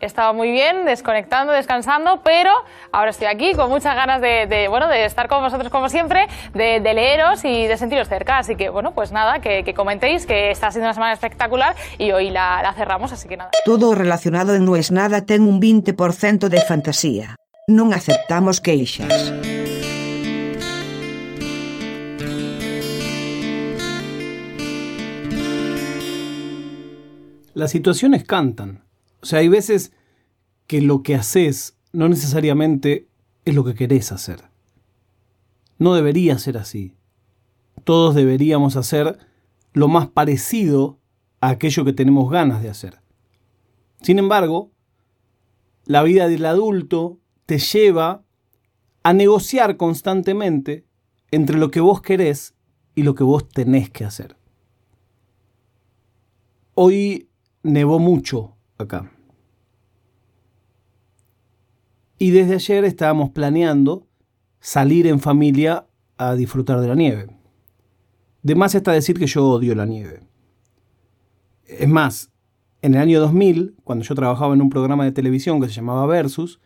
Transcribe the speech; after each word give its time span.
Estaba 0.00 0.32
muy 0.32 0.50
bien, 0.50 0.84
desconectando, 0.84 1.52
descansando, 1.52 2.20
pero 2.24 2.50
ahora 2.90 3.10
estoy 3.10 3.28
aquí 3.28 3.54
con 3.54 3.70
muchas 3.70 3.94
ganas 3.94 4.20
de, 4.20 4.66
bueno, 4.68 4.88
de 4.88 5.04
estar 5.04 5.28
con 5.28 5.40
vosotros 5.40 5.70
como 5.70 5.88
siempre, 5.88 6.26
de, 6.52 6.80
leeros 6.80 7.44
y 7.44 7.66
de 7.66 7.76
sentiros 7.76 8.08
cerca. 8.08 8.38
Así 8.38 8.56
que, 8.56 8.70
bueno, 8.70 8.92
pues 8.92 9.12
nada, 9.12 9.38
que, 9.38 9.72
comentéis 9.72 10.26
que 10.26 10.50
está 10.50 10.72
siendo 10.72 10.88
una 10.88 10.94
semana 10.94 11.12
espectacular 11.12 11.76
y 11.96 12.10
hoy 12.10 12.30
la, 12.30 12.72
cerramos, 12.76 13.12
así 13.12 13.28
que 13.28 13.36
nada. 13.36 13.50
Todo 13.64 13.94
relacionado 13.94 14.54
en 14.54 14.64
No 14.64 14.76
es 14.76 14.90
Nada 14.90 15.24
ten 15.24 15.42
un 15.42 15.60
20% 15.60 16.48
de 16.48 16.60
fantasía. 16.60 17.36
No 17.68 17.90
aceptamos 17.92 18.60
queixas. 18.60 19.32
Las 27.54 27.70
situaciones 27.70 28.24
cantan 28.24 28.84
o 29.24 29.26
sea, 29.26 29.38
hay 29.38 29.48
veces 29.48 29.90
que 30.66 30.82
lo 30.82 31.02
que 31.02 31.14
haces 31.14 31.78
no 31.94 32.10
necesariamente 32.10 33.08
es 33.46 33.54
lo 33.54 33.64
que 33.64 33.74
querés 33.74 34.12
hacer. 34.12 34.50
No 35.78 35.94
debería 35.94 36.38
ser 36.38 36.58
así. 36.58 36.94
Todos 37.84 38.14
deberíamos 38.14 38.76
hacer 38.76 39.16
lo 39.72 39.88
más 39.88 40.08
parecido 40.08 40.98
a 41.40 41.48
aquello 41.48 41.86
que 41.86 41.94
tenemos 41.94 42.30
ganas 42.30 42.62
de 42.62 42.68
hacer. 42.68 43.00
Sin 44.02 44.18
embargo, 44.18 44.72
la 45.86 46.02
vida 46.02 46.28
del 46.28 46.44
adulto 46.44 47.18
te 47.46 47.56
lleva 47.56 48.26
a 49.04 49.14
negociar 49.14 49.78
constantemente 49.78 50.84
entre 51.30 51.56
lo 51.56 51.70
que 51.70 51.80
vos 51.80 52.02
querés 52.02 52.54
y 52.94 53.04
lo 53.04 53.14
que 53.14 53.24
vos 53.24 53.48
tenés 53.48 53.88
que 53.88 54.04
hacer. 54.04 54.36
Hoy 56.74 57.30
nevó 57.62 57.98
mucho 57.98 58.58
acá. 58.76 59.10
Y 62.18 62.30
desde 62.30 62.54
ayer 62.54 62.84
estábamos 62.84 63.30
planeando 63.30 64.06
salir 64.60 65.06
en 65.06 65.20
familia 65.20 65.86
a 66.16 66.34
disfrutar 66.34 66.80
de 66.80 66.88
la 66.88 66.94
nieve. 66.94 67.26
De 68.42 68.54
más 68.54 68.74
está 68.74 68.92
decir 68.92 69.18
que 69.18 69.26
yo 69.26 69.46
odio 69.48 69.74
la 69.74 69.86
nieve. 69.86 70.20
Es 71.66 71.88
más, 71.88 72.30
en 72.82 72.94
el 72.94 73.00
año 73.00 73.20
2000, 73.20 73.76
cuando 73.84 74.04
yo 74.04 74.14
trabajaba 74.14 74.54
en 74.54 74.62
un 74.62 74.70
programa 74.70 75.04
de 75.04 75.12
televisión 75.12 75.60
que 75.60 75.68
se 75.68 75.74
llamaba 75.74 76.06
Versus, 76.06 76.60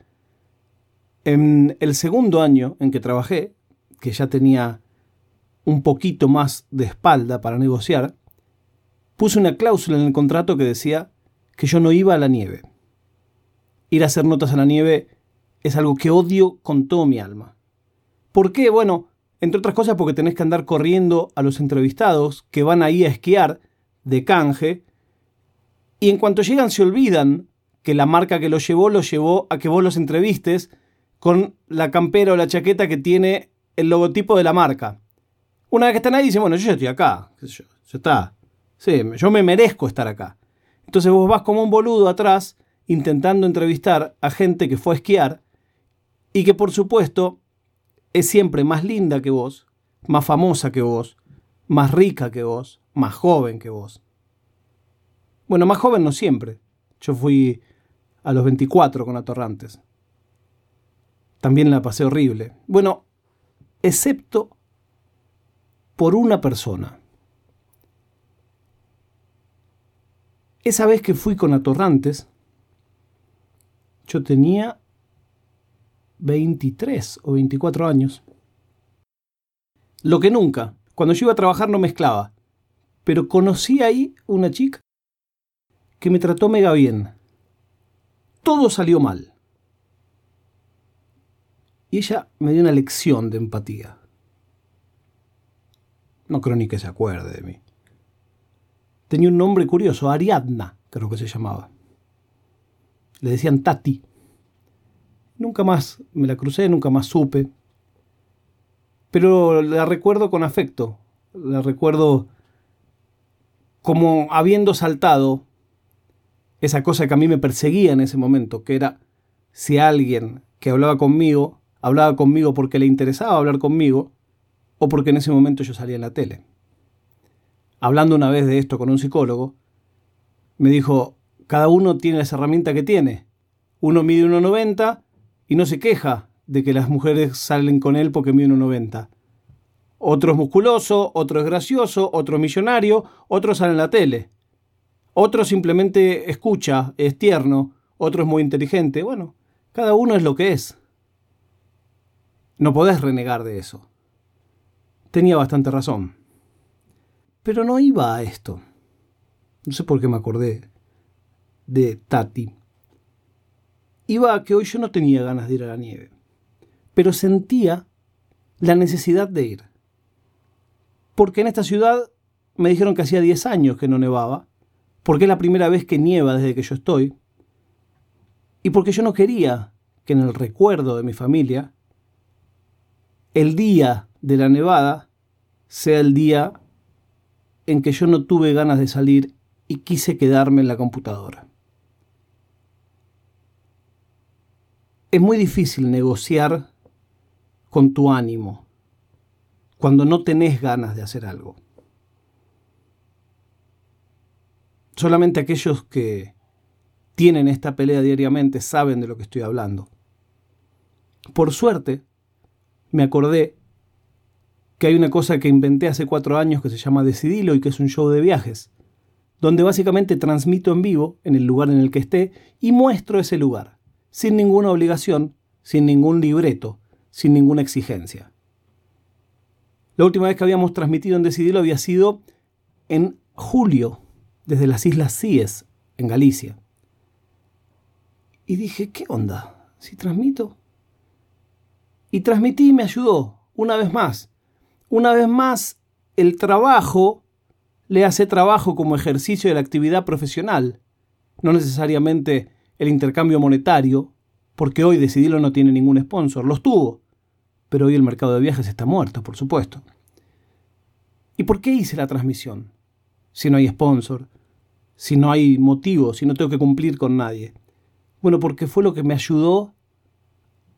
en 1.24 1.76
el 1.80 1.94
segundo 1.94 2.42
año 2.42 2.76
en 2.80 2.90
que 2.90 3.00
trabajé, 3.00 3.54
que 4.00 4.12
ya 4.12 4.28
tenía 4.28 4.80
un 5.64 5.82
poquito 5.82 6.28
más 6.28 6.66
de 6.70 6.84
espalda 6.84 7.40
para 7.40 7.58
negociar, 7.58 8.14
puse 9.16 9.38
una 9.38 9.56
cláusula 9.56 9.98
en 9.98 10.06
el 10.06 10.12
contrato 10.12 10.56
que 10.56 10.64
decía 10.64 11.10
que 11.56 11.66
yo 11.66 11.80
no 11.80 11.92
iba 11.92 12.14
a 12.14 12.18
la 12.18 12.28
nieve. 12.28 12.62
Ir 13.90 14.02
a 14.02 14.06
hacer 14.06 14.24
notas 14.24 14.52
a 14.52 14.56
la 14.56 14.64
nieve 14.64 15.08
es 15.62 15.76
algo 15.76 15.94
que 15.96 16.10
odio 16.10 16.58
con 16.62 16.88
todo 16.88 17.06
mi 17.06 17.18
alma. 17.18 17.56
¿Por 18.32 18.52
qué? 18.52 18.70
Bueno, 18.70 19.08
entre 19.40 19.58
otras 19.58 19.74
cosas 19.74 19.96
porque 19.96 20.14
tenés 20.14 20.34
que 20.34 20.42
andar 20.42 20.64
corriendo 20.64 21.30
a 21.34 21.42
los 21.42 21.60
entrevistados 21.60 22.44
que 22.50 22.62
van 22.62 22.82
ahí 22.82 23.04
a 23.04 23.08
esquiar 23.08 23.60
de 24.04 24.24
canje 24.24 24.84
y 26.00 26.10
en 26.10 26.18
cuanto 26.18 26.42
llegan 26.42 26.70
se 26.70 26.82
olvidan 26.82 27.48
que 27.82 27.94
la 27.94 28.06
marca 28.06 28.40
que 28.40 28.48
los 28.48 28.66
llevó 28.66 28.90
los 28.90 29.10
llevó 29.10 29.46
a 29.50 29.58
que 29.58 29.68
vos 29.68 29.82
los 29.82 29.96
entrevistes 29.96 30.70
con 31.18 31.54
la 31.66 31.90
campera 31.90 32.32
o 32.32 32.36
la 32.36 32.46
chaqueta 32.46 32.88
que 32.88 32.96
tiene 32.96 33.50
el 33.76 33.88
logotipo 33.88 34.36
de 34.36 34.44
la 34.44 34.52
marca. 34.52 35.00
Una 35.70 35.86
vez 35.86 35.94
que 35.94 35.98
están 35.98 36.14
ahí 36.14 36.24
dicen, 36.24 36.40
bueno, 36.40 36.56
yo 36.56 36.66
ya 36.66 36.72
estoy 36.72 36.86
acá, 36.86 37.30
yo, 37.40 37.64
está. 37.92 38.34
Sí, 38.76 39.02
yo 39.16 39.30
me 39.30 39.42
merezco 39.42 39.86
estar 39.86 40.06
acá. 40.06 40.36
Entonces 40.86 41.10
vos 41.12 41.28
vas 41.28 41.42
como 41.42 41.62
un 41.62 41.70
boludo 41.70 42.08
atrás 42.08 42.56
intentando 42.86 43.46
entrevistar 43.46 44.16
a 44.20 44.30
gente 44.30 44.68
que 44.68 44.78
fue 44.78 44.94
a 44.94 44.96
esquiar 44.96 45.42
y 46.32 46.44
que 46.44 46.54
por 46.54 46.70
supuesto 46.70 47.40
es 48.12 48.28
siempre 48.28 48.64
más 48.64 48.84
linda 48.84 49.20
que 49.20 49.30
vos, 49.30 49.66
más 50.06 50.24
famosa 50.24 50.72
que 50.72 50.82
vos, 50.82 51.16
más 51.66 51.92
rica 51.92 52.30
que 52.30 52.42
vos, 52.42 52.80
más 52.94 53.14
joven 53.14 53.58
que 53.58 53.70
vos. 53.70 54.02
Bueno, 55.46 55.66
más 55.66 55.78
joven 55.78 56.04
no 56.04 56.12
siempre. 56.12 56.60
Yo 57.00 57.14
fui 57.14 57.62
a 58.22 58.32
los 58.32 58.44
24 58.44 59.04
con 59.04 59.16
Atorrantes. 59.16 59.80
También 61.40 61.70
la 61.70 61.80
pasé 61.80 62.04
horrible. 62.04 62.54
Bueno, 62.66 63.04
excepto 63.82 64.50
por 65.96 66.14
una 66.14 66.40
persona. 66.40 66.98
Esa 70.64 70.86
vez 70.86 71.00
que 71.00 71.14
fui 71.14 71.36
con 71.36 71.54
Atorrantes, 71.54 72.28
yo 74.06 74.22
tenía 74.22 74.78
23 76.18 77.20
o 77.22 77.32
24 77.32 77.86
años. 77.86 78.22
Lo 80.02 80.20
que 80.20 80.30
nunca, 80.30 80.74
cuando 80.94 81.14
yo 81.14 81.26
iba 81.26 81.32
a 81.32 81.36
trabajar 81.36 81.68
no 81.68 81.78
mezclaba, 81.78 82.32
pero 83.04 83.28
conocí 83.28 83.82
ahí 83.82 84.14
una 84.26 84.50
chica 84.50 84.80
que 85.98 86.10
me 86.10 86.18
trató 86.18 86.48
mega 86.48 86.72
bien. 86.72 87.14
Todo 88.42 88.70
salió 88.70 89.00
mal. 89.00 89.32
Y 91.90 91.98
ella 91.98 92.28
me 92.38 92.52
dio 92.52 92.62
una 92.62 92.72
lección 92.72 93.30
de 93.30 93.38
empatía. 93.38 93.98
No 96.28 96.40
creo 96.40 96.56
ni 96.56 96.68
que 96.68 96.78
se 96.78 96.86
acuerde 96.86 97.32
de 97.32 97.42
mí. 97.42 97.60
Tenía 99.08 99.30
un 99.30 99.38
nombre 99.38 99.66
curioso, 99.66 100.10
Ariadna, 100.10 100.76
creo 100.90 101.08
que 101.08 101.16
se 101.16 101.26
llamaba. 101.26 101.70
Le 103.20 103.30
decían 103.30 103.62
Tati. 103.62 104.02
Nunca 105.48 105.64
más 105.64 106.02
me 106.12 106.26
la 106.26 106.36
crucé, 106.36 106.68
nunca 106.68 106.90
más 106.90 107.06
supe. 107.06 107.48
Pero 109.10 109.62
la 109.62 109.86
recuerdo 109.86 110.30
con 110.30 110.42
afecto. 110.42 110.98
La 111.32 111.62
recuerdo 111.62 112.28
como 113.80 114.28
habiendo 114.30 114.74
saltado 114.74 115.44
esa 116.60 116.82
cosa 116.82 117.08
que 117.08 117.14
a 117.14 117.16
mí 117.16 117.28
me 117.28 117.38
perseguía 117.38 117.92
en 117.92 118.00
ese 118.00 118.18
momento, 118.18 118.62
que 118.62 118.76
era 118.76 119.00
si 119.52 119.78
alguien 119.78 120.42
que 120.58 120.68
hablaba 120.68 120.98
conmigo, 120.98 121.58
hablaba 121.80 122.14
conmigo 122.14 122.52
porque 122.52 122.78
le 122.78 122.84
interesaba 122.84 123.38
hablar 123.38 123.58
conmigo, 123.58 124.12
o 124.76 124.88
porque 124.88 125.10
en 125.10 125.16
ese 125.16 125.30
momento 125.30 125.62
yo 125.62 125.72
salía 125.72 125.94
en 125.94 126.02
la 126.02 126.12
tele 126.12 126.44
hablando 127.80 128.16
una 128.16 128.30
vez 128.30 128.46
de 128.46 128.58
esto 128.58 128.78
con 128.78 128.90
un 128.90 128.98
psicólogo, 128.98 129.54
me 130.56 130.70
dijo, 130.70 131.16
cada 131.46 131.68
uno 131.68 131.96
tiene 131.96 132.18
las 132.18 132.32
herramientas 132.32 132.74
que 132.74 132.82
tiene. 132.82 133.26
Uno 133.80 134.02
mide 134.02 134.26
1,90 134.26 135.02
y 135.48 135.56
no 135.56 135.66
se 135.66 135.78
queja 135.78 136.28
de 136.46 136.62
que 136.62 136.72
las 136.72 136.88
mujeres 136.88 137.38
salen 137.38 137.80
con 137.80 137.96
él 137.96 138.12
porque 138.12 138.32
mide 138.32 138.48
1,90. 138.48 139.08
Otro 139.98 140.32
es 140.32 140.38
musculoso, 140.38 141.10
otro 141.14 141.40
es 141.40 141.46
gracioso, 141.46 142.10
otro 142.12 142.38
millonario, 142.38 143.04
otro 143.26 143.54
sale 143.54 143.72
en 143.72 143.78
la 143.78 143.90
tele. 143.90 144.30
Otro 145.14 145.44
simplemente 145.44 146.30
escucha, 146.30 146.94
es 146.96 147.18
tierno, 147.18 147.72
otro 147.96 148.22
es 148.22 148.28
muy 148.28 148.42
inteligente. 148.42 149.02
Bueno, 149.02 149.34
cada 149.72 149.94
uno 149.94 150.14
es 150.14 150.22
lo 150.22 150.36
que 150.36 150.52
es. 150.52 150.78
No 152.56 152.72
podés 152.72 153.00
renegar 153.00 153.42
de 153.42 153.58
eso. 153.58 153.88
Tenía 155.10 155.36
bastante 155.36 155.70
razón. 155.70 156.14
Pero 157.42 157.64
no 157.64 157.80
iba 157.80 158.14
a 158.14 158.22
esto. 158.22 158.60
No 159.66 159.72
sé 159.72 159.84
por 159.84 160.00
qué 160.00 160.08
me 160.08 160.16
acordé 160.16 160.70
de 161.66 161.96
Tati. 161.96 162.57
Iba 164.10 164.34
a 164.34 164.42
que 164.42 164.54
hoy 164.54 164.64
yo 164.64 164.78
no 164.78 164.90
tenía 164.90 165.22
ganas 165.22 165.48
de 165.48 165.54
ir 165.56 165.64
a 165.64 165.66
la 165.66 165.76
nieve, 165.76 166.10
pero 166.94 167.12
sentía 167.12 167.86
la 168.58 168.74
necesidad 168.74 169.28
de 169.28 169.44
ir. 169.44 169.64
Porque 171.14 171.42
en 171.42 171.46
esta 171.46 171.62
ciudad 171.62 172.10
me 172.56 172.70
dijeron 172.70 172.94
que 172.94 173.02
hacía 173.02 173.20
10 173.20 173.44
años 173.44 173.76
que 173.76 173.86
no 173.86 173.98
nevaba, 173.98 174.48
porque 175.02 175.26
es 175.26 175.28
la 175.28 175.36
primera 175.36 175.68
vez 175.68 175.84
que 175.84 175.98
nieva 175.98 176.34
desde 176.34 176.54
que 176.54 176.62
yo 176.62 176.74
estoy, 176.74 177.14
y 178.62 178.70
porque 178.70 178.92
yo 178.92 179.02
no 179.02 179.12
quería 179.12 179.74
que 180.06 180.14
en 180.14 180.20
el 180.20 180.32
recuerdo 180.32 180.96
de 180.96 181.02
mi 181.02 181.12
familia 181.12 181.74
el 183.34 183.56
día 183.56 184.08
de 184.22 184.38
la 184.38 184.48
nevada 184.48 185.10
sea 185.66 186.00
el 186.00 186.14
día 186.14 186.54
en 187.66 187.82
que 187.82 187.92
yo 187.92 188.06
no 188.06 188.24
tuve 188.24 188.54
ganas 188.54 188.78
de 188.78 188.88
salir 188.88 189.34
y 189.68 189.80
quise 189.80 190.16
quedarme 190.16 190.62
en 190.62 190.68
la 190.68 190.78
computadora. 190.78 191.47
Es 195.10 195.20
muy 195.20 195.38
difícil 195.38 195.90
negociar 195.90 196.70
con 197.70 197.94
tu 197.94 198.12
ánimo 198.12 198.66
cuando 199.78 200.04
no 200.04 200.22
tenés 200.22 200.60
ganas 200.60 200.96
de 200.96 201.02
hacer 201.02 201.24
algo. 201.24 201.56
Solamente 204.96 205.40
aquellos 205.40 205.84
que 205.84 206.34
tienen 207.14 207.48
esta 207.48 207.74
pelea 207.74 208.02
diariamente 208.02 208.60
saben 208.60 209.00
de 209.00 209.06
lo 209.06 209.16
que 209.16 209.22
estoy 209.22 209.42
hablando. 209.42 209.88
Por 211.32 211.52
suerte, 211.52 212.02
me 212.90 213.02
acordé 213.02 213.56
que 214.78 214.88
hay 214.88 214.94
una 214.94 215.10
cosa 215.10 215.38
que 215.38 215.48
inventé 215.48 215.88
hace 215.88 216.04
cuatro 216.04 216.36
años 216.36 216.60
que 216.60 216.70
se 216.70 216.76
llama 216.76 217.02
Decidilo 217.02 217.54
y 217.54 217.60
que 217.60 217.70
es 217.70 217.80
un 217.80 217.88
show 217.88 218.08
de 218.10 218.20
viajes, 218.20 218.70
donde 219.40 219.62
básicamente 219.62 220.16
transmito 220.16 220.72
en 220.72 220.82
vivo 220.82 221.18
en 221.24 221.34
el 221.34 221.44
lugar 221.44 221.70
en 221.70 221.78
el 221.78 221.90
que 221.90 221.98
esté 221.98 222.32
y 222.60 222.72
muestro 222.72 223.18
ese 223.18 223.38
lugar, 223.38 223.77
sin 224.10 224.36
ninguna 224.36 224.70
obligación, 224.70 225.34
sin 225.62 225.86
ningún 225.86 226.20
libreto, 226.20 226.78
sin 227.10 227.34
ninguna 227.34 227.62
exigencia. 227.62 228.32
La 229.96 230.04
última 230.04 230.28
vez 230.28 230.36
que 230.36 230.44
habíamos 230.44 230.72
transmitido 230.72 231.16
en 231.16 231.22
Decidilo 231.22 231.58
había 231.58 231.78
sido 231.78 232.22
en 232.88 233.18
julio, 233.34 234.00
desde 234.46 234.66
las 234.66 234.86
Islas 234.86 235.12
Cíes, 235.12 235.66
en 235.96 236.08
Galicia. 236.08 236.58
Y 238.46 238.56
dije, 238.56 238.90
¿qué 238.90 239.04
onda? 239.08 239.72
Si 239.78 239.96
transmito. 239.96 240.56
Y 242.10 242.20
transmití 242.20 242.70
y 242.70 242.72
me 242.72 242.84
ayudó, 242.84 243.40
una 243.54 243.76
vez 243.76 243.92
más. 243.92 244.30
Una 244.88 245.12
vez 245.12 245.28
más, 245.28 245.78
el 246.16 246.36
trabajo 246.36 247.22
le 247.88 248.04
hace 248.04 248.26
trabajo 248.26 248.74
como 248.74 248.96
ejercicio 248.96 249.50
de 249.50 249.54
la 249.54 249.60
actividad 249.60 250.04
profesional, 250.04 250.80
no 251.42 251.52
necesariamente 251.52 252.50
el 252.78 252.88
intercambio 252.88 253.40
monetario, 253.40 254.12
porque 254.54 254.84
hoy 254.84 254.96
Decidilo 254.96 255.40
no 255.40 255.52
tiene 255.52 255.72
ningún 255.72 256.00
sponsor, 256.00 256.44
los 256.44 256.62
tuvo, 256.62 257.00
pero 257.68 257.86
hoy 257.86 257.94
el 257.94 258.02
mercado 258.02 258.34
de 258.34 258.40
viajes 258.40 258.68
está 258.68 258.86
muerto, 258.86 259.22
por 259.22 259.36
supuesto. 259.36 259.82
¿Y 261.36 261.44
por 261.44 261.60
qué 261.60 261.72
hice 261.72 261.96
la 261.96 262.06
transmisión? 262.06 262.72
Si 263.32 263.50
no 263.50 263.56
hay 263.56 263.68
sponsor, 263.68 264.28
si 264.96 265.16
no 265.16 265.30
hay 265.30 265.58
motivo, 265.58 266.12
si 266.14 266.26
no 266.26 266.34
tengo 266.34 266.50
que 266.50 266.58
cumplir 266.58 266.98
con 266.98 267.16
nadie. 267.16 267.54
Bueno, 268.20 268.40
porque 268.40 268.66
fue 268.66 268.82
lo 268.82 268.94
que 268.94 269.04
me 269.04 269.14
ayudó 269.14 269.74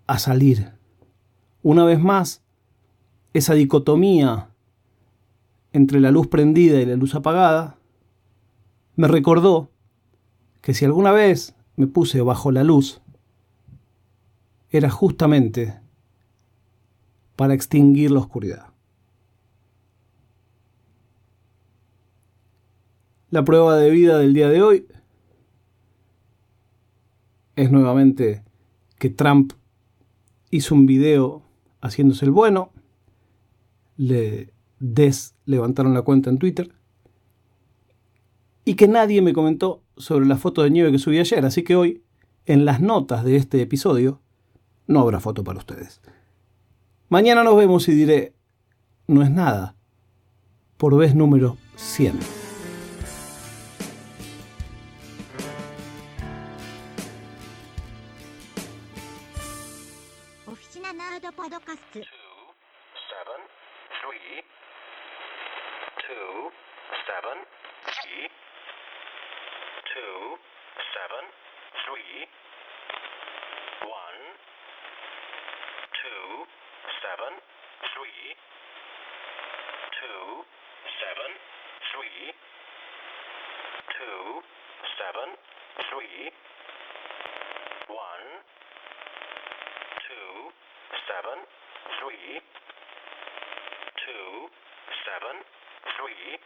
a 0.06 0.18
salir. 0.18 0.72
Una 1.62 1.84
vez 1.84 2.00
más, 2.00 2.42
esa 3.32 3.54
dicotomía 3.54 4.50
entre 5.72 6.00
la 6.00 6.10
luz 6.10 6.26
prendida 6.26 6.80
y 6.80 6.86
la 6.86 6.96
luz 6.96 7.14
apagada, 7.14 7.78
me 8.96 9.08
recordó 9.08 9.70
que 10.60 10.74
si 10.74 10.84
alguna 10.84 11.12
vez 11.12 11.54
me 11.80 11.86
puse 11.86 12.20
bajo 12.20 12.52
la 12.52 12.62
luz, 12.62 13.00
era 14.68 14.90
justamente 14.90 15.80
para 17.36 17.54
extinguir 17.54 18.10
la 18.10 18.20
oscuridad. 18.20 18.66
La 23.30 23.46
prueba 23.46 23.78
de 23.78 23.88
vida 23.88 24.18
del 24.18 24.34
día 24.34 24.50
de 24.50 24.60
hoy 24.60 24.86
es 27.56 27.72
nuevamente 27.72 28.44
que 28.98 29.08
Trump 29.08 29.54
hizo 30.50 30.74
un 30.74 30.84
video 30.84 31.42
haciéndose 31.80 32.26
el 32.26 32.30
bueno, 32.30 32.72
le 33.96 34.52
des 34.80 35.34
levantaron 35.46 35.94
la 35.94 36.02
cuenta 36.02 36.28
en 36.28 36.38
Twitter 36.38 36.74
y 38.66 38.74
que 38.74 38.86
nadie 38.86 39.22
me 39.22 39.32
comentó 39.32 39.82
sobre 40.00 40.26
la 40.26 40.36
foto 40.36 40.62
de 40.62 40.70
nieve 40.70 40.92
que 40.92 40.98
subí 40.98 41.18
ayer, 41.18 41.44
así 41.44 41.62
que 41.62 41.76
hoy, 41.76 42.02
en 42.46 42.64
las 42.64 42.80
notas 42.80 43.24
de 43.24 43.36
este 43.36 43.60
episodio, 43.62 44.20
no 44.86 45.00
habrá 45.00 45.20
foto 45.20 45.44
para 45.44 45.58
ustedes. 45.58 46.00
Mañana 47.08 47.44
nos 47.44 47.56
vemos 47.56 47.88
y 47.88 47.92
diré, 47.92 48.34
no 49.06 49.22
es 49.22 49.30
nada, 49.30 49.76
por 50.76 50.96
vez 50.96 51.14
número 51.14 51.56
100. 51.76 52.18
Oficina 60.46 60.92
Nerd 60.92 61.34
Podcast. 61.34 62.19
Seven, 77.10 77.34
three, 77.90 78.22
two, 79.98 80.46
seven, 81.02 81.30
three, 81.90 82.22
two, 83.98 84.22
seven, 84.94 85.28
three, 85.90 86.30
one, 87.90 88.26
two, 90.06 90.54
seven, 91.10 91.36
three, 91.98 92.38
two, 94.06 94.30
seven, 95.02 95.34
three, 95.98 96.38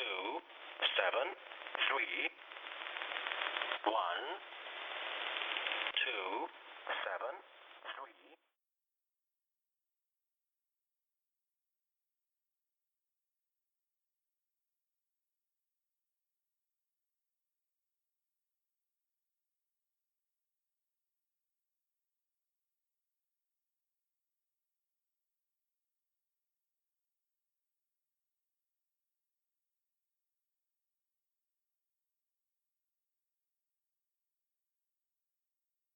two, 0.00 0.16
seven, 0.96 1.26
three, 1.92 2.32
one, 3.84 4.24